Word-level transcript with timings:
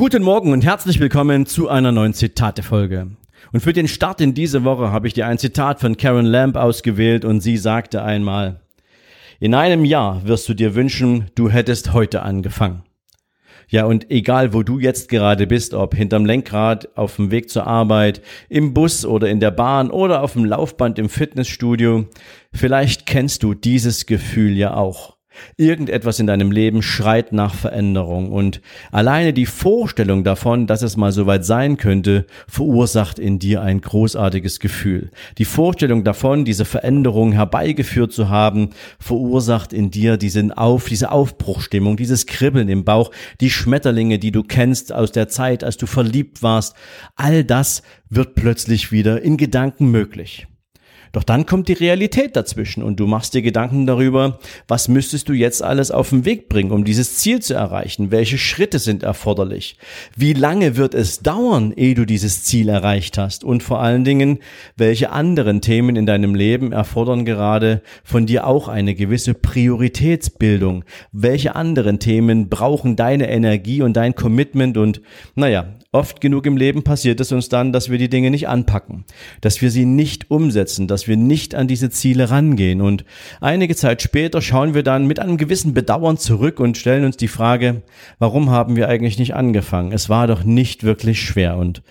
Guten 0.00 0.22
Morgen 0.22 0.52
und 0.52 0.64
herzlich 0.64 1.00
willkommen 1.00 1.44
zu 1.44 1.68
einer 1.68 1.90
neuen 1.90 2.14
Zitate-Folge. 2.14 3.16
Und 3.50 3.60
für 3.60 3.72
den 3.72 3.88
Start 3.88 4.20
in 4.20 4.32
diese 4.32 4.62
Woche 4.62 4.92
habe 4.92 5.08
ich 5.08 5.12
dir 5.12 5.26
ein 5.26 5.38
Zitat 5.38 5.80
von 5.80 5.96
Karen 5.96 6.24
Lamb 6.24 6.54
ausgewählt 6.54 7.24
und 7.24 7.40
sie 7.40 7.56
sagte 7.56 8.04
einmal, 8.04 8.60
in 9.40 9.56
einem 9.56 9.84
Jahr 9.84 10.24
wirst 10.24 10.48
du 10.48 10.54
dir 10.54 10.76
wünschen, 10.76 11.32
du 11.34 11.50
hättest 11.50 11.94
heute 11.94 12.22
angefangen. 12.22 12.84
Ja, 13.66 13.86
und 13.86 14.08
egal 14.08 14.52
wo 14.52 14.62
du 14.62 14.78
jetzt 14.78 15.08
gerade 15.08 15.48
bist, 15.48 15.74
ob 15.74 15.96
hinterm 15.96 16.26
Lenkrad, 16.26 16.96
auf 16.96 17.16
dem 17.16 17.32
Weg 17.32 17.50
zur 17.50 17.66
Arbeit, 17.66 18.22
im 18.48 18.74
Bus 18.74 19.04
oder 19.04 19.28
in 19.28 19.40
der 19.40 19.50
Bahn 19.50 19.90
oder 19.90 20.22
auf 20.22 20.34
dem 20.34 20.44
Laufband 20.44 21.00
im 21.00 21.08
Fitnessstudio, 21.08 22.06
vielleicht 22.52 23.04
kennst 23.04 23.42
du 23.42 23.52
dieses 23.52 24.06
Gefühl 24.06 24.56
ja 24.56 24.74
auch. 24.74 25.17
Irgendetwas 25.56 26.18
in 26.18 26.26
deinem 26.26 26.50
Leben 26.50 26.82
schreit 26.82 27.32
nach 27.32 27.54
Veränderung 27.54 28.32
und 28.32 28.60
alleine 28.90 29.32
die 29.32 29.46
Vorstellung 29.46 30.24
davon, 30.24 30.66
dass 30.66 30.82
es 30.82 30.96
mal 30.96 31.12
soweit 31.12 31.44
sein 31.44 31.76
könnte, 31.76 32.26
verursacht 32.48 33.18
in 33.18 33.38
dir 33.38 33.62
ein 33.62 33.80
großartiges 33.80 34.58
Gefühl. 34.58 35.10
Die 35.38 35.44
Vorstellung 35.44 36.04
davon, 36.04 36.44
diese 36.44 36.64
Veränderung 36.64 37.32
herbeigeführt 37.32 38.12
zu 38.12 38.28
haben, 38.28 38.70
verursacht 38.98 39.72
in 39.72 39.90
dir 39.90 40.16
diesen 40.16 40.52
Auf, 40.52 40.86
diese 40.86 41.12
Aufbruchstimmung, 41.12 41.96
dieses 41.96 42.26
Kribbeln 42.26 42.68
im 42.68 42.84
Bauch, 42.84 43.10
die 43.40 43.50
Schmetterlinge, 43.50 44.18
die 44.18 44.32
du 44.32 44.42
kennst 44.42 44.92
aus 44.92 45.12
der 45.12 45.28
Zeit, 45.28 45.62
als 45.62 45.76
du 45.76 45.86
verliebt 45.86 46.42
warst. 46.42 46.74
All 47.16 47.44
das 47.44 47.82
wird 48.10 48.34
plötzlich 48.34 48.90
wieder 48.90 49.22
in 49.22 49.36
Gedanken 49.36 49.90
möglich. 49.90 50.47
Doch 51.12 51.22
dann 51.22 51.46
kommt 51.46 51.68
die 51.68 51.74
Realität 51.74 52.36
dazwischen 52.36 52.82
und 52.82 53.00
du 53.00 53.06
machst 53.06 53.34
dir 53.34 53.42
Gedanken 53.42 53.86
darüber, 53.86 54.38
was 54.66 54.88
müsstest 54.88 55.28
du 55.28 55.32
jetzt 55.32 55.62
alles 55.62 55.90
auf 55.90 56.10
den 56.10 56.24
Weg 56.24 56.48
bringen, 56.48 56.70
um 56.70 56.84
dieses 56.84 57.16
Ziel 57.16 57.40
zu 57.40 57.54
erreichen? 57.54 58.10
Welche 58.10 58.38
Schritte 58.38 58.78
sind 58.78 59.02
erforderlich? 59.02 59.76
Wie 60.16 60.32
lange 60.32 60.76
wird 60.76 60.94
es 60.94 61.20
dauern, 61.20 61.72
ehe 61.76 61.94
du 61.94 62.04
dieses 62.04 62.44
Ziel 62.44 62.68
erreicht 62.68 63.18
hast? 63.18 63.44
Und 63.44 63.62
vor 63.62 63.80
allen 63.80 64.04
Dingen, 64.04 64.38
welche 64.76 65.10
anderen 65.10 65.60
Themen 65.60 65.96
in 65.96 66.06
deinem 66.06 66.34
Leben 66.34 66.72
erfordern 66.72 67.24
gerade 67.24 67.82
von 68.04 68.26
dir 68.26 68.46
auch 68.46 68.68
eine 68.68 68.94
gewisse 68.94 69.34
Prioritätsbildung? 69.34 70.84
Welche 71.12 71.56
anderen 71.56 71.98
Themen 71.98 72.48
brauchen 72.48 72.96
deine 72.96 73.30
Energie 73.30 73.82
und 73.82 73.94
dein 73.96 74.14
Commitment? 74.14 74.76
Und 74.76 75.00
naja, 75.34 75.77
oft 75.90 76.20
genug 76.20 76.44
im 76.44 76.58
Leben 76.58 76.84
passiert 76.84 77.18
es 77.20 77.32
uns 77.32 77.48
dann, 77.48 77.72
dass 77.72 77.90
wir 77.90 77.96
die 77.96 78.10
Dinge 78.10 78.30
nicht 78.30 78.46
anpacken, 78.46 79.04
dass 79.40 79.62
wir 79.62 79.70
sie 79.70 79.86
nicht 79.86 80.30
umsetzen, 80.30 80.86
dass 80.86 81.08
wir 81.08 81.16
nicht 81.16 81.54
an 81.54 81.66
diese 81.66 81.88
Ziele 81.88 82.30
rangehen. 82.30 82.82
Und 82.82 83.04
einige 83.40 83.74
Zeit 83.74 84.02
später 84.02 84.42
schauen 84.42 84.74
wir 84.74 84.82
dann 84.82 85.06
mit 85.06 85.18
einem 85.18 85.38
gewissen 85.38 85.72
Bedauern 85.72 86.18
zurück 86.18 86.60
und 86.60 86.76
stellen 86.76 87.04
uns 87.04 87.16
die 87.16 87.28
Frage, 87.28 87.82
warum 88.18 88.50
haben 88.50 88.76
wir 88.76 88.88
eigentlich 88.88 89.18
nicht 89.18 89.34
angefangen? 89.34 89.92
Es 89.92 90.10
war 90.10 90.26
doch 90.26 90.44
nicht 90.44 90.84
wirklich 90.84 91.22
schwer. 91.22 91.56
Und 91.56 91.82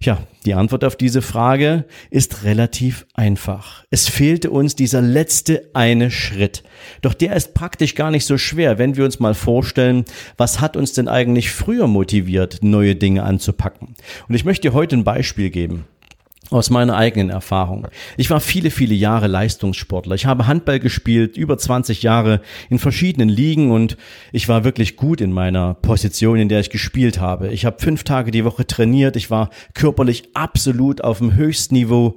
ja, 0.00 0.18
die 0.46 0.54
Antwort 0.54 0.84
auf 0.84 0.96
diese 0.96 1.22
Frage 1.22 1.84
ist 2.10 2.44
relativ 2.44 3.06
einfach. 3.14 3.84
Es 3.90 4.08
fehlte 4.08 4.50
uns 4.50 4.76
dieser 4.76 5.02
letzte 5.02 5.68
eine 5.74 6.10
Schritt. 6.10 6.62
Doch 7.02 7.14
der 7.14 7.34
ist 7.34 7.52
praktisch 7.52 7.96
gar 7.96 8.12
nicht 8.12 8.24
so 8.24 8.38
schwer, 8.38 8.78
wenn 8.78 8.96
wir 8.96 9.04
uns 9.04 9.18
mal 9.18 9.34
vorstellen, 9.34 10.04
was 10.36 10.60
hat 10.60 10.76
uns 10.76 10.92
denn 10.92 11.08
eigentlich 11.08 11.50
früher 11.50 11.88
motiviert, 11.88 12.60
neue 12.62 12.94
Dinge 12.94 13.24
anzupacken. 13.24 13.94
Und 14.28 14.34
ich 14.34 14.44
möchte 14.44 14.68
dir 14.68 14.74
heute 14.74 14.96
ein 14.96 15.04
Beispiel 15.04 15.50
geben 15.50 15.84
aus 16.50 16.70
meiner 16.70 16.96
eigenen 16.96 17.30
Erfahrung. 17.30 17.88
Ich 18.16 18.30
war 18.30 18.40
viele, 18.40 18.70
viele 18.70 18.94
Jahre 18.94 19.26
Leistungssportler. 19.26 20.14
Ich 20.14 20.26
habe 20.26 20.46
Handball 20.46 20.78
gespielt, 20.78 21.36
über 21.36 21.58
20 21.58 22.02
Jahre 22.02 22.40
in 22.70 22.78
verschiedenen 22.78 23.28
Ligen 23.28 23.70
und 23.70 23.96
ich 24.32 24.48
war 24.48 24.64
wirklich 24.64 24.96
gut 24.96 25.20
in 25.20 25.32
meiner 25.32 25.74
Position, 25.74 26.38
in 26.38 26.48
der 26.48 26.60
ich 26.60 26.70
gespielt 26.70 27.20
habe. 27.20 27.48
Ich 27.48 27.64
habe 27.64 27.80
fünf 27.80 28.04
Tage 28.04 28.30
die 28.30 28.44
Woche 28.44 28.66
trainiert. 28.66 29.16
Ich 29.16 29.30
war 29.30 29.50
körperlich 29.74 30.28
absolut 30.34 31.02
auf 31.02 31.18
dem 31.18 31.34
Höchstniveau. 31.34 32.16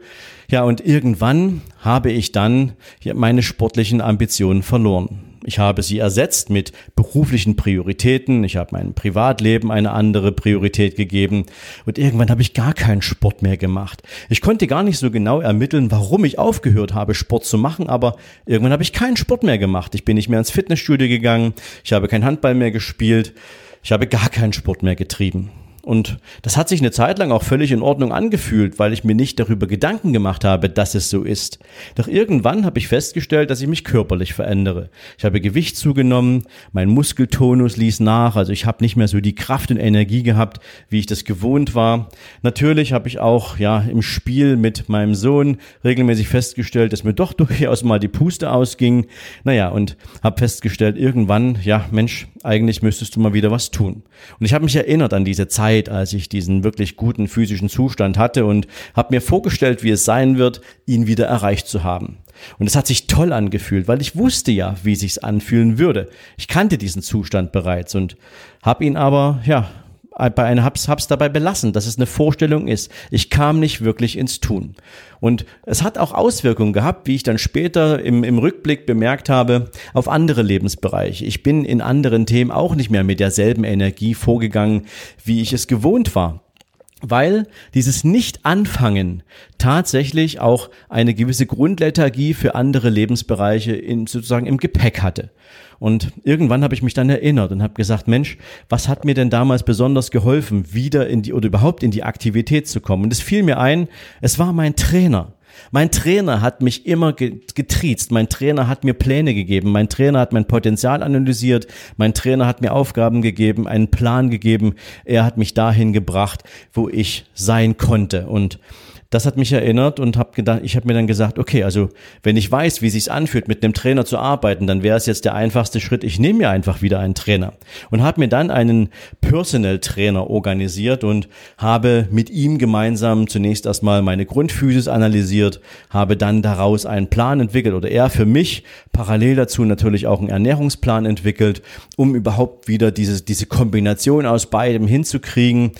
Ja, 0.49 0.63
und 0.63 0.81
irgendwann 0.81 1.61
habe 1.79 2.11
ich 2.11 2.31
dann 2.31 2.73
meine 3.13 3.43
sportlichen 3.43 4.01
Ambitionen 4.01 4.63
verloren. 4.63 5.28
Ich 5.45 5.57
habe 5.57 5.83
sie 5.83 5.99
ersetzt 5.99 6.49
mit 6.49 6.73
beruflichen 6.95 7.55
Prioritäten. 7.55 8.43
Ich 8.43 8.57
habe 8.57 8.73
meinem 8.73 8.93
Privatleben 8.93 9.71
eine 9.71 9.91
andere 9.91 10.31
Priorität 10.31 10.95
gegeben. 10.95 11.45
Und 11.85 11.97
irgendwann 11.97 12.29
habe 12.29 12.41
ich 12.41 12.53
gar 12.53 12.73
keinen 12.73 13.01
Sport 13.01 13.41
mehr 13.41 13.57
gemacht. 13.57 14.03
Ich 14.29 14.41
konnte 14.41 14.67
gar 14.67 14.83
nicht 14.83 14.99
so 14.99 15.11
genau 15.11 15.39
ermitteln, 15.39 15.91
warum 15.91 16.25
ich 16.25 16.37
aufgehört 16.37 16.93
habe, 16.93 17.15
Sport 17.15 17.45
zu 17.45 17.57
machen, 17.57 17.87
aber 17.87 18.17
irgendwann 18.45 18.73
habe 18.73 18.83
ich 18.83 18.93
keinen 18.93 19.17
Sport 19.17 19.43
mehr 19.43 19.57
gemacht. 19.57 19.95
Ich 19.95 20.05
bin 20.05 20.15
nicht 20.15 20.29
mehr 20.29 20.39
ins 20.39 20.51
Fitnessstudio 20.51 21.07
gegangen. 21.07 21.53
Ich 21.83 21.93
habe 21.93 22.07
kein 22.07 22.25
Handball 22.25 22.55
mehr 22.55 22.71
gespielt. 22.71 23.33
Ich 23.81 23.91
habe 23.91 24.07
gar 24.07 24.29
keinen 24.29 24.53
Sport 24.53 24.83
mehr 24.83 24.95
getrieben. 24.95 25.51
Und 25.89 26.19
das 26.43 26.55
hat 26.55 26.69
sich 26.69 26.81
eine 26.81 26.91
Zeit 26.91 27.17
lang 27.17 27.31
auch 27.31 27.41
völlig 27.41 27.71
in 27.71 27.81
Ordnung 27.81 28.13
angefühlt, 28.13 28.77
weil 28.77 28.93
ich 28.93 29.03
mir 29.03 29.15
nicht 29.15 29.39
darüber 29.39 29.65
Gedanken 29.65 30.13
gemacht 30.13 30.45
habe, 30.45 30.69
dass 30.69 30.93
es 30.93 31.09
so 31.09 31.23
ist. 31.23 31.57
Doch 31.95 32.07
irgendwann 32.07 32.63
habe 32.63 32.77
ich 32.77 32.87
festgestellt, 32.87 33.49
dass 33.49 33.59
ich 33.59 33.67
mich 33.67 33.83
körperlich 33.83 34.35
verändere. 34.35 34.91
Ich 35.17 35.25
habe 35.25 35.41
Gewicht 35.41 35.77
zugenommen, 35.77 36.43
mein 36.73 36.89
Muskeltonus 36.89 37.75
ließ 37.75 38.01
nach, 38.01 38.35
also 38.35 38.51
ich 38.51 38.67
habe 38.67 38.83
nicht 38.83 38.97
mehr 38.97 39.07
so 39.07 39.19
die 39.19 39.33
Kraft 39.33 39.71
und 39.71 39.77
Energie 39.77 40.21
gehabt, 40.21 40.59
wie 40.89 40.99
ich 40.99 41.07
das 41.07 41.23
gewohnt 41.23 41.73
war. 41.73 42.09
Natürlich 42.43 42.93
habe 42.93 43.07
ich 43.07 43.17
auch 43.17 43.57
ja 43.57 43.79
im 43.79 44.03
Spiel 44.03 44.57
mit 44.57 44.89
meinem 44.89 45.15
Sohn 45.15 45.57
regelmäßig 45.83 46.27
festgestellt, 46.27 46.93
dass 46.93 47.03
mir 47.03 47.15
doch 47.15 47.33
durchaus 47.39 47.83
mal 47.83 47.99
die 47.99 48.07
Puste 48.09 48.51
ausging. 48.51 49.07
Naja, 49.43 49.69
und 49.69 49.97
habe 50.21 50.37
festgestellt, 50.37 50.97
irgendwann, 50.97 51.57
ja 51.63 51.87
Mensch, 51.89 52.27
eigentlich 52.43 52.83
müsstest 52.83 53.15
du 53.15 53.19
mal 53.19 53.33
wieder 53.33 53.49
was 53.49 53.71
tun. 53.71 54.03
Und 54.39 54.45
ich 54.45 54.53
habe 54.53 54.65
mich 54.65 54.75
erinnert 54.75 55.13
an 55.13 55.25
diese 55.25 55.47
Zeit, 55.47 55.78
Zeit, 55.79 55.89
als 55.89 56.13
ich 56.13 56.29
diesen 56.29 56.63
wirklich 56.63 56.95
guten 56.95 57.27
physischen 57.27 57.69
Zustand 57.69 58.17
hatte 58.17 58.45
und 58.45 58.67
habe 58.95 59.15
mir 59.15 59.21
vorgestellt, 59.21 59.83
wie 59.83 59.91
es 59.91 60.05
sein 60.05 60.37
wird, 60.37 60.61
ihn 60.85 61.07
wieder 61.07 61.25
erreicht 61.25 61.67
zu 61.67 61.83
haben. 61.83 62.17
Und 62.57 62.67
es 62.67 62.75
hat 62.75 62.87
sich 62.87 63.07
toll 63.07 63.33
angefühlt, 63.33 63.87
weil 63.87 64.01
ich 64.01 64.15
wusste 64.15 64.51
ja, 64.51 64.75
wie 64.83 64.95
sich's 64.95 65.17
anfühlen 65.17 65.77
würde. 65.77 66.09
Ich 66.37 66.47
kannte 66.47 66.77
diesen 66.77 67.01
Zustand 67.01 67.51
bereits 67.51 67.95
und 67.95 68.15
habe 68.63 68.85
ihn 68.85 68.97
aber 68.97 69.41
ja 69.45 69.69
bei 70.35 70.43
einer 70.43 70.63
hab's, 70.63 70.87
hab's 70.87 71.07
dabei 71.07 71.29
belassen, 71.29 71.73
dass 71.73 71.87
es 71.87 71.97
eine 71.97 72.05
Vorstellung 72.05 72.67
ist. 72.67 72.91
Ich 73.09 73.29
kam 73.29 73.59
nicht 73.59 73.83
wirklich 73.83 74.17
ins 74.17 74.39
Tun. 74.39 74.75
Und 75.19 75.45
es 75.65 75.83
hat 75.83 75.97
auch 75.97 76.13
Auswirkungen 76.13 76.73
gehabt, 76.73 77.07
wie 77.07 77.15
ich 77.15 77.23
dann 77.23 77.37
später 77.37 78.01
im, 78.03 78.23
im 78.23 78.37
Rückblick 78.37 78.85
bemerkt 78.85 79.29
habe, 79.29 79.71
auf 79.93 80.09
andere 80.09 80.41
Lebensbereiche. 80.41 81.25
Ich 81.25 81.43
bin 81.43 81.65
in 81.65 81.81
anderen 81.81 82.25
Themen 82.25 82.51
auch 82.51 82.75
nicht 82.75 82.89
mehr 82.89 83.03
mit 83.03 83.19
derselben 83.19 83.63
Energie 83.63 84.13
vorgegangen, 84.13 84.87
wie 85.23 85.41
ich 85.41 85.53
es 85.53 85.67
gewohnt 85.67 86.15
war 86.15 86.43
weil 87.01 87.47
dieses 87.73 88.03
Nicht-Anfangen 88.03 89.23
tatsächlich 89.57 90.39
auch 90.39 90.69
eine 90.89 91.13
gewisse 91.13 91.45
Grundlethargie 91.45 92.33
für 92.33 92.55
andere 92.55 92.89
Lebensbereiche 92.89 93.73
in, 93.73 94.07
sozusagen 94.07 94.45
im 94.45 94.57
Gepäck 94.57 95.01
hatte. 95.01 95.31
Und 95.79 96.11
irgendwann 96.23 96.63
habe 96.63 96.75
ich 96.75 96.83
mich 96.83 96.93
dann 96.93 97.09
erinnert 97.09 97.51
und 97.51 97.63
habe 97.63 97.73
gesagt, 97.73 98.07
Mensch, 98.07 98.37
was 98.67 98.89
hat 98.89 99.05
mir 99.05 99.13
denn 99.13 99.29
damals 99.29 99.63
besonders 99.63 100.11
geholfen, 100.11 100.73
wieder 100.73 101.07
in 101.07 101.21
die 101.21 101.33
oder 101.33 101.47
überhaupt 101.47 101.83
in 101.83 101.91
die 101.91 102.03
Aktivität 102.03 102.67
zu 102.67 102.81
kommen? 102.81 103.05
Und 103.05 103.13
es 103.13 103.21
fiel 103.21 103.43
mir 103.43 103.59
ein, 103.59 103.87
es 104.19 104.37
war 104.37 104.51
mein 104.51 104.75
Trainer. 104.75 105.33
Mein 105.71 105.91
Trainer 105.91 106.41
hat 106.41 106.61
mich 106.61 106.85
immer 106.85 107.13
getriezt. 107.13 108.11
Mein 108.11 108.29
Trainer 108.29 108.67
hat 108.67 108.83
mir 108.83 108.93
Pläne 108.93 109.33
gegeben. 109.33 109.71
Mein 109.71 109.89
Trainer 109.89 110.19
hat 110.19 110.33
mein 110.33 110.45
Potenzial 110.45 111.03
analysiert. 111.03 111.67
Mein 111.97 112.13
Trainer 112.13 112.45
hat 112.45 112.61
mir 112.61 112.73
Aufgaben 112.73 113.21
gegeben, 113.21 113.67
einen 113.67 113.89
Plan 113.89 114.29
gegeben. 114.29 114.75
Er 115.05 115.25
hat 115.25 115.37
mich 115.37 115.53
dahin 115.53 115.93
gebracht, 115.93 116.43
wo 116.73 116.89
ich 116.89 117.25
sein 117.33 117.77
konnte. 117.77 118.27
Und 118.27 118.59
das 119.11 119.25
hat 119.25 119.37
mich 119.37 119.51
erinnert 119.51 119.99
und 119.99 120.17
habe 120.17 120.33
gedacht, 120.33 120.61
ich 120.63 120.75
habe 120.75 120.87
mir 120.87 120.93
dann 120.93 121.07
gesagt, 121.07 121.39
okay, 121.39 121.63
also 121.63 121.89
wenn 122.21 122.37
ich 122.37 122.51
weiß, 122.51 122.83
wie 122.83 122.91
sich's 122.91 123.07
anfühlt, 123.07 123.47
mit 123.47 123.63
einem 123.63 123.73
Trainer 123.73 124.05
zu 124.05 124.19
arbeiten, 124.19 124.67
dann 124.67 124.83
wäre 124.83 124.97
es 124.97 125.07
jetzt 125.07 125.25
der 125.25 125.33
einfachste 125.33 125.79
Schritt. 125.79 126.03
Ich 126.03 126.19
nehme 126.19 126.39
mir 126.39 126.49
einfach 126.51 126.83
wieder 126.83 126.99
einen 126.99 127.15
Trainer 127.15 127.53
und 127.89 128.03
habe 128.03 128.19
mir 128.19 128.27
dann 128.27 128.51
einen 128.51 128.89
Personal 129.19 129.79
Trainer 129.79 130.29
organisiert 130.29 131.03
und 131.03 131.27
habe 131.57 132.07
mit 132.11 132.29
ihm 132.29 132.59
gemeinsam 132.59 133.27
zunächst 133.27 133.65
erstmal 133.65 134.03
meine 134.03 134.27
Grundphysis 134.27 134.87
analysiert, 134.87 135.59
habe 135.89 136.15
dann 136.15 136.43
daraus 136.43 136.85
einen 136.85 137.09
Plan 137.09 137.39
entwickelt 137.39 137.73
oder 137.73 137.89
er 137.89 138.11
für 138.11 138.25
mich 138.25 138.63
parallel 138.91 139.35
dazu 139.35 139.65
natürlich 139.65 140.05
auch 140.05 140.19
einen 140.19 140.29
Ernährungsplan 140.29 141.07
entwickelt, 141.07 141.63
um 141.97 142.13
überhaupt 142.13 142.67
wieder 142.67 142.91
diese 142.91 143.23
diese 143.23 143.47
Kombination 143.47 144.27
aus 144.27 144.45
beidem 144.45 144.85
hinzukriegen. 144.85 145.71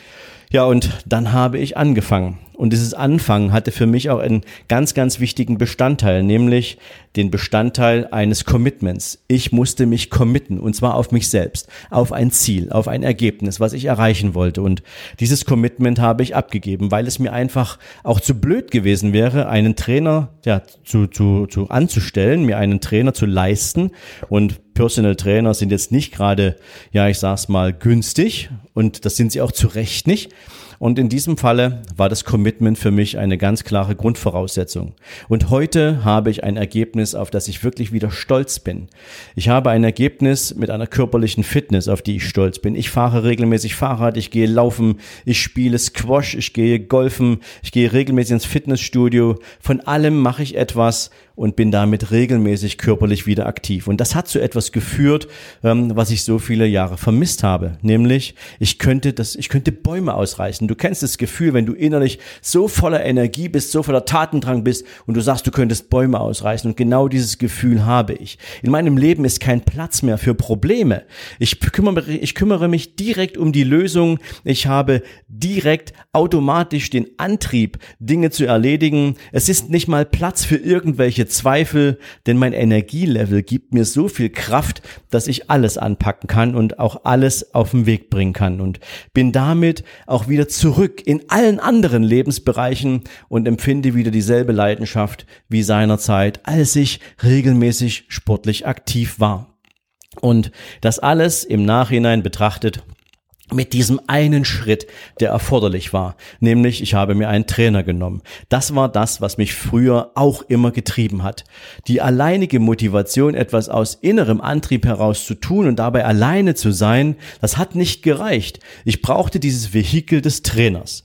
Ja, 0.51 0.65
und 0.65 0.89
dann 1.05 1.31
habe 1.31 1.59
ich 1.59 1.77
angefangen. 1.77 2.39
Und 2.59 2.73
dieses 2.73 2.94
Anfangen 2.94 3.53
hatte 3.53 3.71
für 3.71 3.85
mich 3.85 4.09
auch 4.09 4.19
einen 4.19 4.41
ganz, 4.67 4.94
ganz 4.94 5.21
wichtigen 5.21 5.57
Bestandteil, 5.57 6.23
nämlich 6.23 6.77
den 7.15 7.31
Bestandteil 7.31 8.09
eines 8.11 8.44
Commitments. 8.44 9.23
Ich 9.29 9.53
musste 9.53 9.85
mich 9.85 10.09
committen, 10.09 10.59
und 10.59 10.75
zwar 10.75 10.95
auf 10.95 11.13
mich 11.13 11.29
selbst, 11.29 11.69
auf 11.89 12.11
ein 12.11 12.31
Ziel, 12.31 12.69
auf 12.73 12.89
ein 12.89 13.01
Ergebnis, 13.01 13.61
was 13.61 13.71
ich 13.71 13.85
erreichen 13.85 14.35
wollte. 14.35 14.61
Und 14.61 14.83
dieses 15.21 15.45
Commitment 15.45 16.00
habe 16.00 16.21
ich 16.21 16.35
abgegeben, 16.35 16.91
weil 16.91 17.07
es 17.07 17.17
mir 17.17 17.31
einfach 17.31 17.79
auch 18.03 18.19
zu 18.19 18.35
blöd 18.35 18.71
gewesen 18.71 19.13
wäre, 19.13 19.47
einen 19.47 19.77
Trainer 19.77 20.33
ja, 20.44 20.62
zu, 20.83 21.07
zu, 21.07 21.47
zu 21.47 21.69
anzustellen, 21.69 22.44
mir 22.44 22.57
einen 22.57 22.81
Trainer 22.81 23.13
zu 23.13 23.25
leisten. 23.25 23.91
Und 24.27 24.73
Personal 24.73 25.15
Trainer 25.15 25.53
sind 25.53 25.71
jetzt 25.71 25.94
nicht 25.94 26.13
gerade, 26.13 26.57
ja, 26.91 27.07
ich 27.07 27.19
sag's 27.19 27.47
mal, 27.47 27.71
günstig. 27.71 28.50
Und 28.73 29.05
das 29.05 29.15
sind 29.15 29.31
sie 29.31 29.39
auch 29.39 29.53
zu 29.53 29.67
Recht 29.67 30.07
nicht. 30.07 30.33
Und 30.79 30.97
in 30.97 31.09
diesem 31.09 31.35
Falle 31.35 31.81
war 31.95 32.07
das 32.07 32.23
Commitment 32.23 32.77
für 32.77 32.89
mich 32.89 33.17
eine 33.17 33.37
ganz 33.37 33.65
klare 33.65 33.97
Grundvoraussetzung. 33.97 34.93
Und 35.27 35.49
heute 35.49 36.05
habe 36.05 36.31
ich 36.31 36.45
ein 36.45 36.55
Ergebnis, 36.55 37.15
auf 37.15 37.29
das 37.29 37.49
ich 37.49 37.65
wirklich 37.65 37.91
wieder 37.91 38.11
stolz 38.11 38.59
bin. 38.59 38.87
Ich 39.35 39.49
habe 39.49 39.71
ein 39.71 39.83
Ergebnis 39.83 40.55
mit 40.55 40.69
einer 40.69 40.87
körperlichen 40.87 41.43
Fitness, 41.43 41.89
auf 41.89 42.01
die 42.01 42.15
ich 42.15 42.27
stolz 42.29 42.59
bin. 42.59 42.75
Ich 42.75 42.89
fahre 42.89 43.25
regelmäßig 43.25 43.75
Fahrrad, 43.75 44.15
ich 44.15 44.31
gehe 44.31 44.47
laufen, 44.47 44.99
ich 45.25 45.41
spiele 45.41 45.77
Squash, 45.77 46.35
ich 46.35 46.53
gehe 46.53 46.79
golfen, 46.79 47.39
ich 47.61 47.73
gehe 47.73 47.91
regelmäßig 47.91 48.35
ins 48.35 48.45
Fitnessstudio. 48.45 49.37
Von 49.59 49.81
allem 49.81 50.21
mache 50.21 50.43
ich 50.43 50.55
etwas 50.55 51.09
und 51.39 51.56
bin 51.56 51.71
damit 51.71 52.12
regelmäßig 52.12 52.77
körperlich 52.77 53.25
wieder 53.25 53.45
aktiv. 53.45 53.88
Und 53.88 54.01
das 54.01 54.13
hat 54.13 54.27
zu 54.27 54.41
etwas 54.41 54.74
geführt, 54.74 55.30
ähm, 55.63 55.95
was 55.95 56.12
ich 56.12 56.25
so 56.25 56.38
viele 56.38 56.65
Jahre 56.65 56.97
vermisst 56.97 57.44
habe. 57.44 57.77
Nämlich, 57.81 58.36
ich 58.59 58.77
könnte 58.77 59.13
das, 59.13 59.38
ich 59.38 59.47
könnte 59.47 59.71
Bäume 59.71 60.15
ausreißen. 60.15 60.68
Du 60.68 60.75
kennst 60.75 61.01
das 61.01 61.18
Gefühl, 61.18 61.53
wenn 61.53 61.65
du 61.65 61.71
innerlich 61.71 62.19
so 62.41 62.68
voller 62.68 63.06
Energie 63.06 63.47
bist, 63.47 63.71
so 63.71 63.83
voller 63.83 64.03
Tatendrang 64.03 64.65
bist 64.65 64.86
und 65.06 65.13
du 65.13 65.21
sagst, 65.21 65.47
du 65.47 65.51
könntest 65.51 65.89
Bäume 65.89 66.19
ausreißen. 66.19 66.71
Und 66.71 66.75
genau 66.75 67.07
dieses 67.07 67.38
Gefühl 67.38 67.86
habe 67.86 68.15
ich. 68.15 68.38
In 68.62 68.71
meinem 68.71 68.97
Leben 68.97 69.24
ist 69.24 69.39
kein 69.39 69.62
Platz 69.62 70.01
mehr 70.01 70.18
für 70.18 70.36
Probleme. 70.36 71.03
Ich 71.39 71.62
kümmere, 71.62 72.12
ich 72.12 72.36
kümmere 72.36 72.68
mich 72.68 72.97
direkt 72.97 73.38
um 73.38 73.53
die 73.53 73.63
Lösung. 73.63 74.19
Ich 74.44 74.68
habe 74.68 75.03
direkt 75.30 75.94
automatisch 76.12 76.89
den 76.89 77.07
Antrieb, 77.15 77.77
Dinge 78.00 78.30
zu 78.30 78.45
erledigen. 78.45 79.15
Es 79.31 79.47
ist 79.47 79.69
nicht 79.69 79.88
mal 79.88 80.03
Platz 80.03 80.44
für 80.44 80.57
irgendwelche 80.57 81.28
Zweifel, 81.29 81.99
denn 82.25 82.37
mein 82.37 82.53
Energielevel 82.53 83.43
gibt 83.43 83.73
mir 83.73 83.85
so 83.85 84.07
viel 84.07 84.29
Kraft, 84.29 84.81
dass 85.09 85.27
ich 85.27 85.49
alles 85.49 85.77
anpacken 85.77 86.27
kann 86.27 86.55
und 86.55 86.79
auch 86.79 87.05
alles 87.05 87.55
auf 87.55 87.71
den 87.71 87.85
Weg 87.85 88.09
bringen 88.09 88.33
kann 88.33 88.59
und 88.59 88.79
bin 89.13 89.31
damit 89.31 89.83
auch 90.07 90.27
wieder 90.27 90.47
zurück 90.47 91.01
in 91.05 91.23
allen 91.29 91.59
anderen 91.59 92.03
Lebensbereichen 92.03 93.03
und 93.29 93.47
empfinde 93.47 93.95
wieder 93.95 94.11
dieselbe 94.11 94.51
Leidenschaft 94.51 95.25
wie 95.47 95.63
seinerzeit, 95.63 96.41
als 96.43 96.75
ich 96.75 96.99
regelmäßig 97.23 98.05
sportlich 98.09 98.67
aktiv 98.67 99.19
war. 99.19 99.57
Und 100.21 100.51
das 100.81 100.99
alles 100.99 101.43
im 101.43 101.63
Nachhinein 101.63 102.23
betrachtet 102.23 102.83
mit 103.54 103.74
diesem 103.74 104.00
einen 104.07 104.46
Schritt, 104.46 104.88
der 105.19 105.30
erforderlich 105.30 105.94
war, 105.94 106.16
nämlich 106.40 106.81
ich 106.81 106.94
habe 106.94 107.16
mir 107.16 107.30
einen 107.30 107.48
Trainer 107.48 107.84
genommen. 107.84 108.22
Das 108.50 108.75
war 108.75 108.90
das, 108.90 109.22
was 109.22 109.38
mich 109.38 109.54
früher 109.54 110.12
auch 110.16 110.44
immer 110.44 110.72
getrieben 110.72 111.24
hat. 111.24 111.44
Die 111.88 112.01
alleinige 112.01 112.60
Motivation, 112.60 113.36
etwas 113.36 113.69
aus 113.69 113.96
innerem 113.96 114.42
Antrieb 114.42 114.86
heraus 114.86 115.25
zu 115.25 115.36
tun 115.36 115.68
und 115.68 115.80
dabei 115.80 116.06
alleine 116.06 116.56
zu 116.56 116.72
sein, 116.72 117.16
das 117.42 117.57
hat 117.57 117.75
nicht 117.75 118.04
gereicht. 118.04 118.60
Ich 118.86 119.01
brauchte 119.01 119.40
dieses 119.40 119.74
Vehikel 119.74 120.22
des 120.22 120.44
Trainers. 120.44 121.04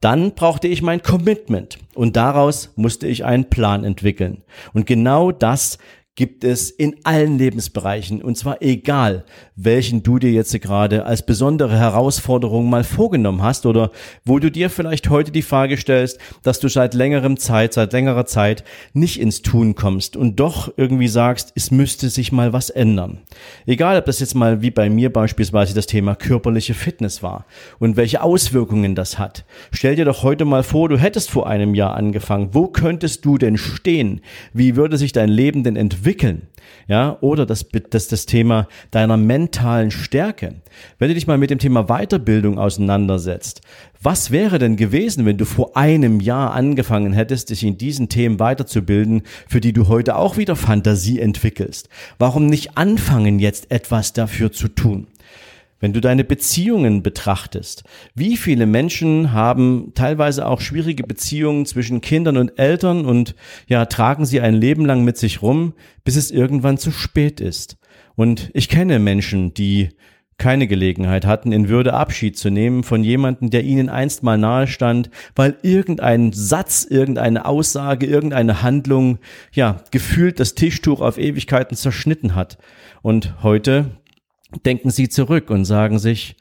Dann 0.00 0.34
brauchte 0.34 0.68
ich 0.68 0.82
mein 0.82 1.00
Commitment 1.00 1.78
und 1.94 2.16
daraus 2.16 2.72
musste 2.76 3.06
ich 3.06 3.24
einen 3.24 3.48
Plan 3.48 3.84
entwickeln. 3.84 4.42
Und 4.74 4.86
genau 4.86 5.32
das 5.32 5.78
gibt 6.16 6.44
es 6.44 6.70
in 6.70 6.94
allen 7.02 7.38
Lebensbereichen 7.38 8.22
und 8.22 8.38
zwar 8.38 8.62
egal, 8.62 9.24
welchen 9.56 10.04
du 10.04 10.20
dir 10.20 10.30
jetzt 10.30 10.54
gerade 10.60 11.06
als 11.06 11.26
besondere 11.26 11.76
Herausforderung 11.76 12.70
mal 12.70 12.84
vorgenommen 12.84 13.42
hast 13.42 13.66
oder 13.66 13.90
wo 14.24 14.38
du 14.38 14.48
dir 14.48 14.70
vielleicht 14.70 15.10
heute 15.10 15.32
die 15.32 15.42
Frage 15.42 15.76
stellst, 15.76 16.18
dass 16.44 16.60
du 16.60 16.68
seit 16.68 16.94
längerem 16.94 17.36
Zeit, 17.36 17.74
seit 17.74 17.92
längerer 17.92 18.26
Zeit 18.26 18.62
nicht 18.92 19.20
ins 19.20 19.42
Tun 19.42 19.74
kommst 19.74 20.16
und 20.16 20.38
doch 20.38 20.72
irgendwie 20.76 21.08
sagst, 21.08 21.52
es 21.56 21.72
müsste 21.72 22.08
sich 22.08 22.30
mal 22.30 22.52
was 22.52 22.70
ändern. 22.70 23.18
Egal, 23.66 23.98
ob 23.98 24.06
das 24.06 24.20
jetzt 24.20 24.36
mal 24.36 24.62
wie 24.62 24.70
bei 24.70 24.88
mir 24.88 25.12
beispielsweise 25.12 25.74
das 25.74 25.86
Thema 25.86 26.14
körperliche 26.14 26.74
Fitness 26.74 27.24
war 27.24 27.44
und 27.80 27.96
welche 27.96 28.22
Auswirkungen 28.22 28.94
das 28.94 29.18
hat. 29.18 29.44
Stell 29.72 29.96
dir 29.96 30.04
doch 30.04 30.22
heute 30.22 30.44
mal 30.44 30.62
vor, 30.62 30.88
du 30.88 30.96
hättest 30.96 31.30
vor 31.30 31.48
einem 31.48 31.74
Jahr 31.74 31.94
angefangen. 31.94 32.50
Wo 32.52 32.68
könntest 32.68 33.24
du 33.24 33.36
denn 33.36 33.56
stehen? 33.56 34.20
Wie 34.52 34.76
würde 34.76 34.96
sich 34.96 35.10
dein 35.10 35.28
Leben 35.28 35.64
denn 35.64 35.74
entwickeln? 35.74 36.03
Entwickeln. 36.04 36.48
Ja, 36.86 37.16
oder 37.22 37.46
das, 37.46 37.66
das, 37.90 38.08
das 38.08 38.26
Thema 38.26 38.68
deiner 38.90 39.16
mentalen 39.16 39.90
Stärke. 39.90 40.56
Wenn 40.98 41.08
du 41.08 41.14
dich 41.14 41.26
mal 41.26 41.38
mit 41.38 41.48
dem 41.48 41.58
Thema 41.58 41.84
Weiterbildung 41.84 42.58
auseinandersetzt, 42.58 43.62
was 44.02 44.30
wäre 44.30 44.58
denn 44.58 44.76
gewesen, 44.76 45.24
wenn 45.24 45.38
du 45.38 45.46
vor 45.46 45.78
einem 45.78 46.20
Jahr 46.20 46.52
angefangen 46.52 47.14
hättest, 47.14 47.48
dich 47.48 47.62
in 47.64 47.78
diesen 47.78 48.10
Themen 48.10 48.38
weiterzubilden, 48.38 49.22
für 49.48 49.62
die 49.62 49.72
du 49.72 49.88
heute 49.88 50.16
auch 50.16 50.36
wieder 50.36 50.56
Fantasie 50.56 51.20
entwickelst? 51.20 51.88
Warum 52.18 52.46
nicht 52.46 52.76
anfangen, 52.76 53.38
jetzt 53.38 53.70
etwas 53.70 54.12
dafür 54.12 54.52
zu 54.52 54.68
tun? 54.68 55.06
Wenn 55.80 55.92
du 55.92 56.00
deine 56.00 56.24
Beziehungen 56.24 57.02
betrachtest, 57.02 57.84
wie 58.14 58.36
viele 58.36 58.66
Menschen 58.66 59.32
haben 59.32 59.92
teilweise 59.94 60.46
auch 60.46 60.60
schwierige 60.60 61.02
Beziehungen 61.02 61.66
zwischen 61.66 62.00
Kindern 62.00 62.36
und 62.36 62.58
Eltern 62.58 63.04
und 63.04 63.34
ja, 63.66 63.84
tragen 63.86 64.24
sie 64.24 64.40
ein 64.40 64.54
Leben 64.54 64.86
lang 64.86 65.04
mit 65.04 65.18
sich 65.18 65.42
rum, 65.42 65.74
bis 66.04 66.16
es 66.16 66.30
irgendwann 66.30 66.78
zu 66.78 66.90
spät 66.90 67.40
ist. 67.40 67.76
Und 68.14 68.50
ich 68.54 68.68
kenne 68.68 68.98
Menschen, 68.98 69.52
die 69.54 69.90
keine 70.36 70.66
Gelegenheit 70.66 71.26
hatten, 71.26 71.52
in 71.52 71.68
Würde 71.68 71.94
Abschied 71.94 72.36
zu 72.36 72.50
nehmen 72.50 72.82
von 72.82 73.04
jemandem, 73.04 73.50
der 73.50 73.62
ihnen 73.64 73.88
einst 73.88 74.22
mal 74.22 74.36
nahe 74.36 74.66
stand, 74.66 75.10
weil 75.36 75.56
irgendein 75.62 76.32
Satz, 76.32 76.84
irgendeine 76.88 77.46
Aussage, 77.46 78.06
irgendeine 78.06 78.62
Handlung, 78.62 79.18
ja, 79.52 79.82
gefühlt 79.90 80.40
das 80.40 80.54
Tischtuch 80.54 81.00
auf 81.00 81.18
Ewigkeiten 81.18 81.76
zerschnitten 81.76 82.34
hat. 82.34 82.58
Und 83.02 83.42
heute 83.42 83.92
denken 84.64 84.90
sie 84.90 85.08
zurück 85.08 85.50
und 85.50 85.64
sagen 85.64 85.98
sich, 85.98 86.36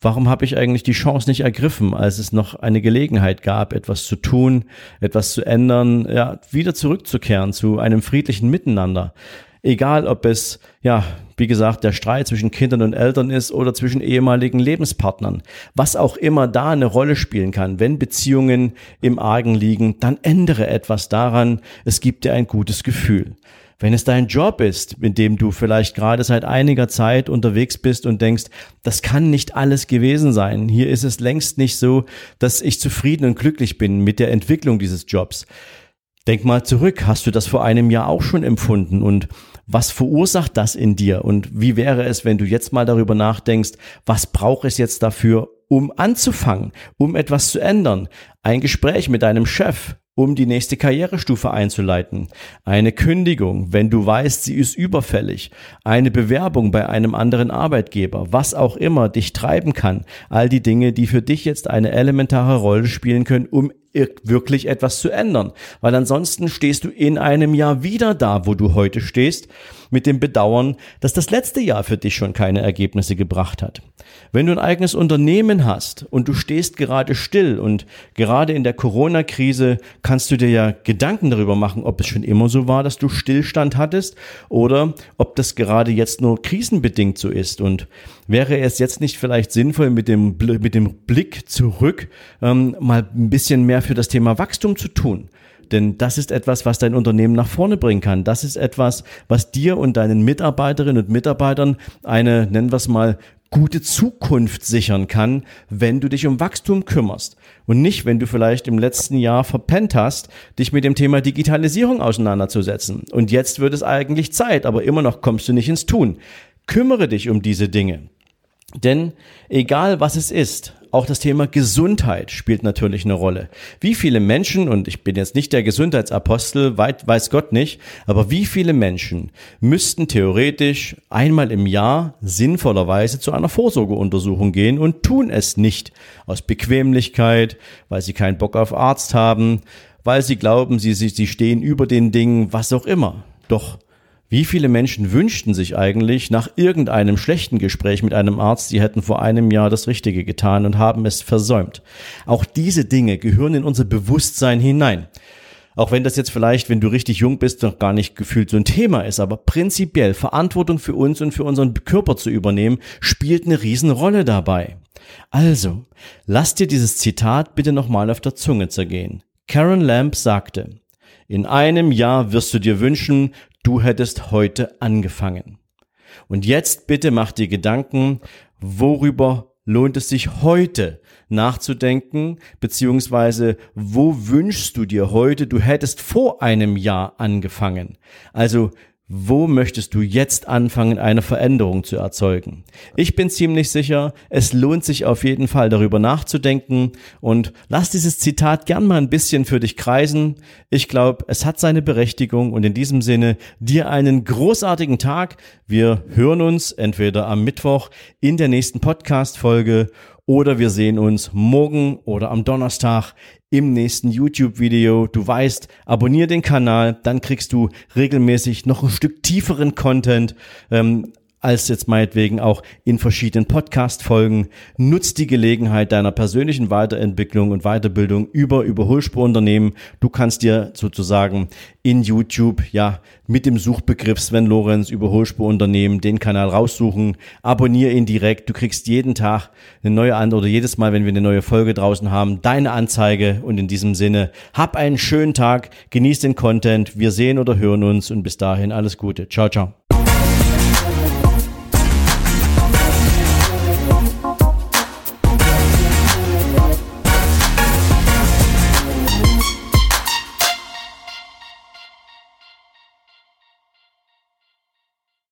warum 0.00 0.28
habe 0.28 0.44
ich 0.44 0.56
eigentlich 0.56 0.82
die 0.82 0.92
Chance 0.92 1.28
nicht 1.28 1.40
ergriffen, 1.40 1.94
als 1.94 2.18
es 2.18 2.32
noch 2.32 2.54
eine 2.54 2.80
Gelegenheit 2.80 3.42
gab, 3.42 3.72
etwas 3.72 4.04
zu 4.04 4.16
tun, 4.16 4.64
etwas 5.00 5.32
zu 5.32 5.44
ändern, 5.44 6.06
ja, 6.10 6.38
wieder 6.50 6.74
zurückzukehren 6.74 7.52
zu 7.52 7.78
einem 7.78 8.02
friedlichen 8.02 8.50
Miteinander. 8.50 9.14
Egal, 9.62 10.06
ob 10.06 10.24
es, 10.26 10.60
ja, 10.82 11.02
wie 11.36 11.48
gesagt, 11.48 11.82
der 11.82 11.92
Streit 11.92 12.28
zwischen 12.28 12.50
Kindern 12.50 12.82
und 12.82 12.92
Eltern 12.92 13.30
ist 13.30 13.50
oder 13.50 13.74
zwischen 13.74 14.00
ehemaligen 14.00 14.60
Lebenspartnern. 14.60 15.42
Was 15.74 15.96
auch 15.96 16.16
immer 16.16 16.46
da 16.46 16.70
eine 16.70 16.86
Rolle 16.86 17.16
spielen 17.16 17.50
kann. 17.50 17.80
Wenn 17.80 17.98
Beziehungen 17.98 18.74
im 19.00 19.18
Argen 19.18 19.54
liegen, 19.54 19.98
dann 19.98 20.18
ändere 20.22 20.68
etwas 20.68 21.08
daran. 21.08 21.60
Es 21.84 22.00
gibt 22.00 22.24
dir 22.24 22.32
ein 22.32 22.46
gutes 22.46 22.84
Gefühl. 22.84 23.34
Wenn 23.78 23.92
es 23.92 24.04
dein 24.04 24.26
Job 24.26 24.62
ist, 24.62 24.98
mit 25.00 25.18
dem 25.18 25.36
du 25.36 25.50
vielleicht 25.50 25.94
gerade 25.94 26.24
seit 26.24 26.46
einiger 26.46 26.88
Zeit 26.88 27.28
unterwegs 27.28 27.76
bist 27.76 28.06
und 28.06 28.22
denkst, 28.22 28.44
das 28.82 29.02
kann 29.02 29.28
nicht 29.28 29.54
alles 29.54 29.86
gewesen 29.86 30.32
sein. 30.32 30.68
Hier 30.68 30.88
ist 30.88 31.04
es 31.04 31.20
längst 31.20 31.58
nicht 31.58 31.76
so, 31.76 32.06
dass 32.38 32.62
ich 32.62 32.80
zufrieden 32.80 33.26
und 33.26 33.38
glücklich 33.38 33.76
bin 33.76 34.00
mit 34.00 34.18
der 34.18 34.30
Entwicklung 34.30 34.78
dieses 34.78 35.04
Jobs. 35.06 35.46
Denk 36.26 36.44
mal 36.44 36.64
zurück, 36.64 37.06
hast 37.06 37.26
du 37.26 37.30
das 37.30 37.46
vor 37.46 37.64
einem 37.64 37.90
Jahr 37.90 38.08
auch 38.08 38.22
schon 38.22 38.42
empfunden 38.42 39.02
und 39.02 39.28
was 39.66 39.90
verursacht 39.90 40.56
das 40.56 40.74
in 40.74 40.96
dir 40.96 41.24
und 41.24 41.48
wie 41.52 41.76
wäre 41.76 42.04
es, 42.04 42.24
wenn 42.24 42.38
du 42.38 42.44
jetzt 42.44 42.72
mal 42.72 42.86
darüber 42.86 43.14
nachdenkst, 43.14 43.72
was 44.06 44.26
braucht 44.26 44.64
es 44.64 44.78
jetzt 44.78 45.02
dafür, 45.02 45.48
um 45.68 45.92
anzufangen, 45.96 46.72
um 46.96 47.14
etwas 47.14 47.50
zu 47.50 47.60
ändern? 47.60 48.08
Ein 48.42 48.60
Gespräch 48.60 49.08
mit 49.08 49.22
deinem 49.22 49.44
Chef, 49.44 49.96
um 50.16 50.34
die 50.34 50.46
nächste 50.46 50.76
Karrierestufe 50.76 51.52
einzuleiten. 51.52 52.28
Eine 52.64 52.90
Kündigung, 52.90 53.72
wenn 53.72 53.90
du 53.90 54.04
weißt, 54.04 54.42
sie 54.42 54.54
ist 54.54 54.76
überfällig. 54.76 55.52
Eine 55.84 56.10
Bewerbung 56.10 56.72
bei 56.72 56.88
einem 56.88 57.14
anderen 57.14 57.52
Arbeitgeber, 57.52 58.32
was 58.32 58.54
auch 58.54 58.76
immer 58.76 59.08
dich 59.08 59.34
treiben 59.34 59.74
kann. 59.74 60.04
All 60.28 60.48
die 60.48 60.62
Dinge, 60.62 60.92
die 60.92 61.06
für 61.06 61.22
dich 61.22 61.44
jetzt 61.44 61.70
eine 61.70 61.92
elementare 61.92 62.56
Rolle 62.56 62.86
spielen 62.86 63.24
können, 63.24 63.46
um 63.46 63.70
wirklich 64.22 64.68
etwas 64.68 65.00
zu 65.00 65.10
ändern. 65.10 65.52
Weil 65.80 65.94
ansonsten 65.94 66.48
stehst 66.48 66.84
du 66.84 66.88
in 66.88 67.18
einem 67.18 67.54
Jahr 67.54 67.82
wieder 67.82 68.14
da, 68.14 68.46
wo 68.46 68.54
du 68.54 68.74
heute 68.74 69.00
stehst, 69.00 69.48
mit 69.90 70.06
dem 70.06 70.20
Bedauern, 70.20 70.76
dass 71.00 71.12
das 71.12 71.30
letzte 71.30 71.60
Jahr 71.60 71.84
für 71.84 71.96
dich 71.96 72.14
schon 72.14 72.32
keine 72.32 72.60
Ergebnisse 72.60 73.16
gebracht 73.16 73.62
hat. 73.62 73.82
Wenn 74.32 74.46
du 74.46 74.52
ein 74.52 74.58
eigenes 74.58 74.94
Unternehmen 74.94 75.64
hast 75.64 76.06
und 76.10 76.28
du 76.28 76.34
stehst 76.34 76.76
gerade 76.76 77.14
still 77.14 77.58
und 77.58 77.86
gerade 78.14 78.52
in 78.52 78.64
der 78.64 78.72
Corona-Krise 78.72 79.78
kannst 80.02 80.30
du 80.30 80.36
dir 80.36 80.50
ja 80.50 80.74
Gedanken 80.84 81.30
darüber 81.30 81.56
machen, 81.56 81.84
ob 81.84 82.00
es 82.00 82.06
schon 82.06 82.22
immer 82.22 82.48
so 82.48 82.68
war, 82.68 82.82
dass 82.82 82.98
du 82.98 83.08
Stillstand 83.08 83.76
hattest 83.76 84.16
oder 84.48 84.94
ob 85.16 85.36
das 85.36 85.54
gerade 85.54 85.90
jetzt 85.90 86.20
nur 86.20 86.42
krisenbedingt 86.42 87.18
so 87.18 87.30
ist. 87.30 87.60
Und 87.60 87.86
wäre 88.26 88.58
es 88.58 88.78
jetzt 88.78 89.00
nicht 89.00 89.18
vielleicht 89.18 89.52
sinnvoll, 89.52 89.90
mit 89.90 90.08
dem, 90.08 90.36
mit 90.38 90.74
dem 90.74 90.94
Blick 90.94 91.48
zurück 91.48 92.08
ähm, 92.42 92.76
mal 92.80 93.08
ein 93.14 93.30
bisschen 93.30 93.64
mehr 93.64 93.82
für 93.86 93.94
das 93.94 94.08
Thema 94.08 94.38
Wachstum 94.38 94.76
zu 94.76 94.88
tun? 94.88 95.28
Denn 95.72 95.98
das 95.98 96.18
ist 96.18 96.30
etwas, 96.30 96.64
was 96.64 96.78
dein 96.78 96.94
Unternehmen 96.94 97.34
nach 97.34 97.48
vorne 97.48 97.76
bringen 97.76 98.00
kann. 98.00 98.24
Das 98.24 98.44
ist 98.44 98.56
etwas, 98.56 99.04
was 99.28 99.50
dir 99.50 99.78
und 99.78 99.96
deinen 99.96 100.22
Mitarbeiterinnen 100.22 101.04
und 101.04 101.10
Mitarbeitern 101.10 101.76
eine, 102.04 102.46
nennen 102.46 102.70
wir 102.70 102.76
es 102.76 102.88
mal, 102.88 103.18
gute 103.50 103.80
Zukunft 103.80 104.64
sichern 104.64 105.06
kann, 105.06 105.44
wenn 105.70 106.00
du 106.00 106.08
dich 106.08 106.26
um 106.26 106.40
Wachstum 106.40 106.84
kümmerst. 106.84 107.36
Und 107.66 107.80
nicht, 107.80 108.04
wenn 108.04 108.18
du 108.18 108.26
vielleicht 108.26 108.68
im 108.68 108.78
letzten 108.78 109.16
Jahr 109.18 109.44
verpennt 109.44 109.94
hast, 109.94 110.28
dich 110.58 110.72
mit 110.72 110.84
dem 110.84 110.94
Thema 110.94 111.20
Digitalisierung 111.20 112.00
auseinanderzusetzen. 112.00 113.04
Und 113.12 113.30
jetzt 113.30 113.60
wird 113.60 113.72
es 113.72 113.82
eigentlich 113.82 114.32
Zeit, 114.32 114.66
aber 114.66 114.82
immer 114.82 115.02
noch 115.02 115.20
kommst 115.20 115.48
du 115.48 115.52
nicht 115.52 115.68
ins 115.68 115.86
Tun. 115.86 116.18
Kümmere 116.66 117.08
dich 117.08 117.30
um 117.30 117.42
diese 117.42 117.68
Dinge. 117.68 118.08
Denn 118.74 119.12
egal 119.48 120.00
was 120.00 120.16
es 120.16 120.30
ist, 120.30 120.74
auch 120.96 121.04
das 121.04 121.20
Thema 121.20 121.46
Gesundheit 121.46 122.30
spielt 122.30 122.62
natürlich 122.62 123.04
eine 123.04 123.12
Rolle. 123.12 123.50
Wie 123.80 123.94
viele 123.94 124.18
Menschen, 124.18 124.66
und 124.66 124.88
ich 124.88 125.04
bin 125.04 125.14
jetzt 125.14 125.34
nicht 125.34 125.52
der 125.52 125.62
Gesundheitsapostel, 125.62 126.78
weit, 126.78 127.06
weiß 127.06 127.28
Gott 127.28 127.52
nicht, 127.52 127.82
aber 128.06 128.30
wie 128.30 128.46
viele 128.46 128.72
Menschen 128.72 129.30
müssten 129.60 130.08
theoretisch 130.08 130.96
einmal 131.10 131.52
im 131.52 131.66
Jahr 131.66 132.14
sinnvollerweise 132.22 133.20
zu 133.20 133.32
einer 133.32 133.50
Vorsorgeuntersuchung 133.50 134.52
gehen 134.52 134.78
und 134.78 135.02
tun 135.02 135.28
es 135.28 135.58
nicht 135.58 135.92
aus 136.24 136.40
Bequemlichkeit, 136.40 137.58
weil 137.90 138.00
sie 138.00 138.14
keinen 138.14 138.38
Bock 138.38 138.56
auf 138.56 138.74
Arzt 138.74 139.12
haben, 139.12 139.60
weil 140.02 140.22
sie 140.22 140.36
glauben, 140.36 140.78
sie, 140.78 140.94
sie, 140.94 141.10
sie 141.10 141.26
stehen 141.26 141.60
über 141.60 141.86
den 141.86 142.10
Dingen, 142.10 142.54
was 142.54 142.72
auch 142.72 142.86
immer. 142.86 143.22
Doch 143.48 143.78
wie 144.28 144.44
viele 144.44 144.68
Menschen 144.68 145.12
wünschten 145.12 145.54
sich 145.54 145.76
eigentlich 145.76 146.30
nach 146.30 146.48
irgendeinem 146.56 147.16
schlechten 147.16 147.58
Gespräch 147.58 148.02
mit 148.02 148.12
einem 148.12 148.40
Arzt, 148.40 148.70
sie 148.70 148.80
hätten 148.80 149.02
vor 149.02 149.22
einem 149.22 149.50
Jahr 149.50 149.70
das 149.70 149.86
Richtige 149.86 150.24
getan 150.24 150.66
und 150.66 150.78
haben 150.78 151.06
es 151.06 151.22
versäumt? 151.22 151.82
Auch 152.26 152.44
diese 152.44 152.84
Dinge 152.84 153.18
gehören 153.18 153.54
in 153.54 153.64
unser 153.64 153.84
Bewusstsein 153.84 154.58
hinein. 154.58 155.06
Auch 155.76 155.92
wenn 155.92 156.04
das 156.04 156.16
jetzt 156.16 156.30
vielleicht, 156.30 156.70
wenn 156.70 156.80
du 156.80 156.88
richtig 156.88 157.18
jung 157.18 157.38
bist, 157.38 157.62
noch 157.62 157.78
gar 157.78 157.92
nicht 157.92 158.16
gefühlt 158.16 158.50
so 158.50 158.56
ein 158.56 158.64
Thema 158.64 159.02
ist, 159.02 159.20
aber 159.20 159.36
prinzipiell 159.36 160.14
Verantwortung 160.14 160.78
für 160.78 160.94
uns 160.94 161.20
und 161.20 161.32
für 161.32 161.44
unseren 161.44 161.74
Körper 161.74 162.16
zu 162.16 162.30
übernehmen, 162.30 162.78
spielt 162.98 163.44
eine 163.44 163.62
Riesenrolle 163.62 164.24
dabei. 164.24 164.78
Also, 165.30 165.84
lass 166.24 166.54
dir 166.54 166.66
dieses 166.66 166.96
Zitat 166.96 167.54
bitte 167.54 167.72
nochmal 167.72 168.10
auf 168.10 168.20
der 168.20 168.34
Zunge 168.34 168.68
zergehen. 168.68 169.22
Karen 169.46 169.82
Lamb 169.82 170.16
sagte, 170.16 170.80
in 171.28 171.44
einem 171.44 171.92
Jahr 171.92 172.32
wirst 172.32 172.54
du 172.54 172.58
dir 172.58 172.80
wünschen, 172.80 173.34
du 173.66 173.80
hättest 173.80 174.30
heute 174.30 174.80
angefangen. 174.80 175.58
Und 176.28 176.46
jetzt 176.46 176.86
bitte 176.86 177.10
mach 177.10 177.32
dir 177.32 177.48
Gedanken, 177.48 178.20
worüber 178.60 179.54
lohnt 179.64 179.96
es 179.96 180.08
sich 180.08 180.42
heute 180.42 181.00
nachzudenken, 181.28 182.38
beziehungsweise 182.60 183.56
wo 183.74 184.28
wünschst 184.28 184.76
du 184.76 184.84
dir 184.84 185.10
heute, 185.10 185.48
du 185.48 185.58
hättest 185.58 186.00
vor 186.00 186.42
einem 186.42 186.76
Jahr 186.76 187.14
angefangen. 187.18 187.98
Also 188.32 188.70
wo 189.08 189.46
möchtest 189.46 189.94
du 189.94 190.00
jetzt 190.00 190.48
anfangen, 190.48 190.98
eine 190.98 191.22
Veränderung 191.22 191.84
zu 191.84 191.96
erzeugen? 191.96 192.64
Ich 192.96 193.14
bin 193.14 193.30
ziemlich 193.30 193.70
sicher, 193.70 194.12
es 194.30 194.52
lohnt 194.52 194.84
sich 194.84 195.04
auf 195.04 195.22
jeden 195.22 195.46
Fall 195.46 195.68
darüber 195.68 196.00
nachzudenken 196.00 196.92
und 197.20 197.52
lass 197.68 197.90
dieses 197.90 198.18
Zitat 198.18 198.66
gern 198.66 198.84
mal 198.84 198.98
ein 198.98 199.08
bisschen 199.08 199.44
für 199.44 199.60
dich 199.60 199.76
kreisen. 199.76 200.36
Ich 200.70 200.88
glaube, 200.88 201.24
es 201.28 201.44
hat 201.44 201.60
seine 201.60 201.82
Berechtigung 201.82 202.52
und 202.52 202.64
in 202.64 202.74
diesem 202.74 203.00
Sinne 203.00 203.36
dir 203.60 203.90
einen 203.90 204.24
großartigen 204.24 204.98
Tag. 204.98 205.36
Wir 205.68 206.02
hören 206.08 206.40
uns 206.40 206.72
entweder 206.72 207.28
am 207.28 207.44
Mittwoch 207.44 207.90
in 208.20 208.36
der 208.36 208.48
nächsten 208.48 208.80
Podcast-Folge 208.80 209.88
oder 210.26 210.58
wir 210.58 210.70
sehen 210.70 210.98
uns 210.98 211.30
morgen 211.32 212.00
oder 212.04 212.30
am 212.30 212.44
Donnerstag 212.44 213.14
im 213.50 213.72
nächsten 213.72 214.10
YouTube-Video. 214.10 215.06
Du 215.06 215.26
weißt, 215.26 215.68
abonniere 215.86 216.26
den 216.26 216.42
Kanal, 216.42 216.98
dann 217.02 217.20
kriegst 217.20 217.52
du 217.52 217.70
regelmäßig 217.94 218.66
noch 218.66 218.82
ein 218.82 218.90
Stück 218.90 219.22
tieferen 219.22 219.76
Content. 219.76 220.34
Ähm, 220.70 221.12
als 221.46 221.68
jetzt 221.68 221.86
meinetwegen 221.86 222.40
auch 222.40 222.60
in 222.82 222.98
verschiedenen 222.98 223.46
Podcast-Folgen. 223.46 224.48
Nutz 224.78 225.14
die 225.14 225.28
Gelegenheit 225.28 225.92
deiner 225.92 226.10
persönlichen 226.10 226.70
Weiterentwicklung 226.70 227.52
und 227.52 227.62
Weiterbildung 227.62 228.26
über 228.32 228.64
Überholspurunternehmen. 228.64 229.74
Du 230.00 230.08
kannst 230.08 230.42
dir 230.42 230.72
sozusagen 230.74 231.46
in 231.84 232.02
YouTube, 232.02 232.64
ja, 232.72 232.98
mit 233.28 233.46
dem 233.46 233.58
Suchbegriff 233.58 234.18
Sven 234.18 234.46
Lorenz 234.46 234.90
Überholspurunternehmen 234.90 236.00
den 236.00 236.18
Kanal 236.18 236.48
raussuchen. 236.48 237.16
Abonniere 237.42 237.92
ihn 237.92 238.06
direkt. 238.06 238.48
Du 238.48 238.52
kriegst 238.52 238.88
jeden 238.88 239.14
Tag 239.14 239.50
eine 239.84 239.94
neue 239.94 240.16
Antwort 240.16 240.42
oder 240.42 240.48
jedes 240.48 240.78
Mal, 240.78 240.92
wenn 240.92 241.04
wir 241.04 241.10
eine 241.10 241.20
neue 241.20 241.42
Folge 241.42 241.74
draußen 241.74 242.10
haben, 242.10 242.42
deine 242.42 242.72
Anzeige. 242.72 243.40
Und 243.44 243.58
in 243.58 243.68
diesem 243.68 243.94
Sinne, 243.94 244.32
hab 244.52 244.74
einen 244.74 244.98
schönen 244.98 245.32
Tag, 245.32 245.70
genieß 245.90 246.18
den 246.18 246.34
Content. 246.34 246.98
Wir 246.98 247.12
sehen 247.12 247.38
oder 247.38 247.56
hören 247.56 247.84
uns 247.84 248.10
und 248.10 248.24
bis 248.24 248.36
dahin 248.36 248.72
alles 248.72 248.96
Gute. 248.96 249.28
Ciao, 249.28 249.48
ciao. 249.48 249.95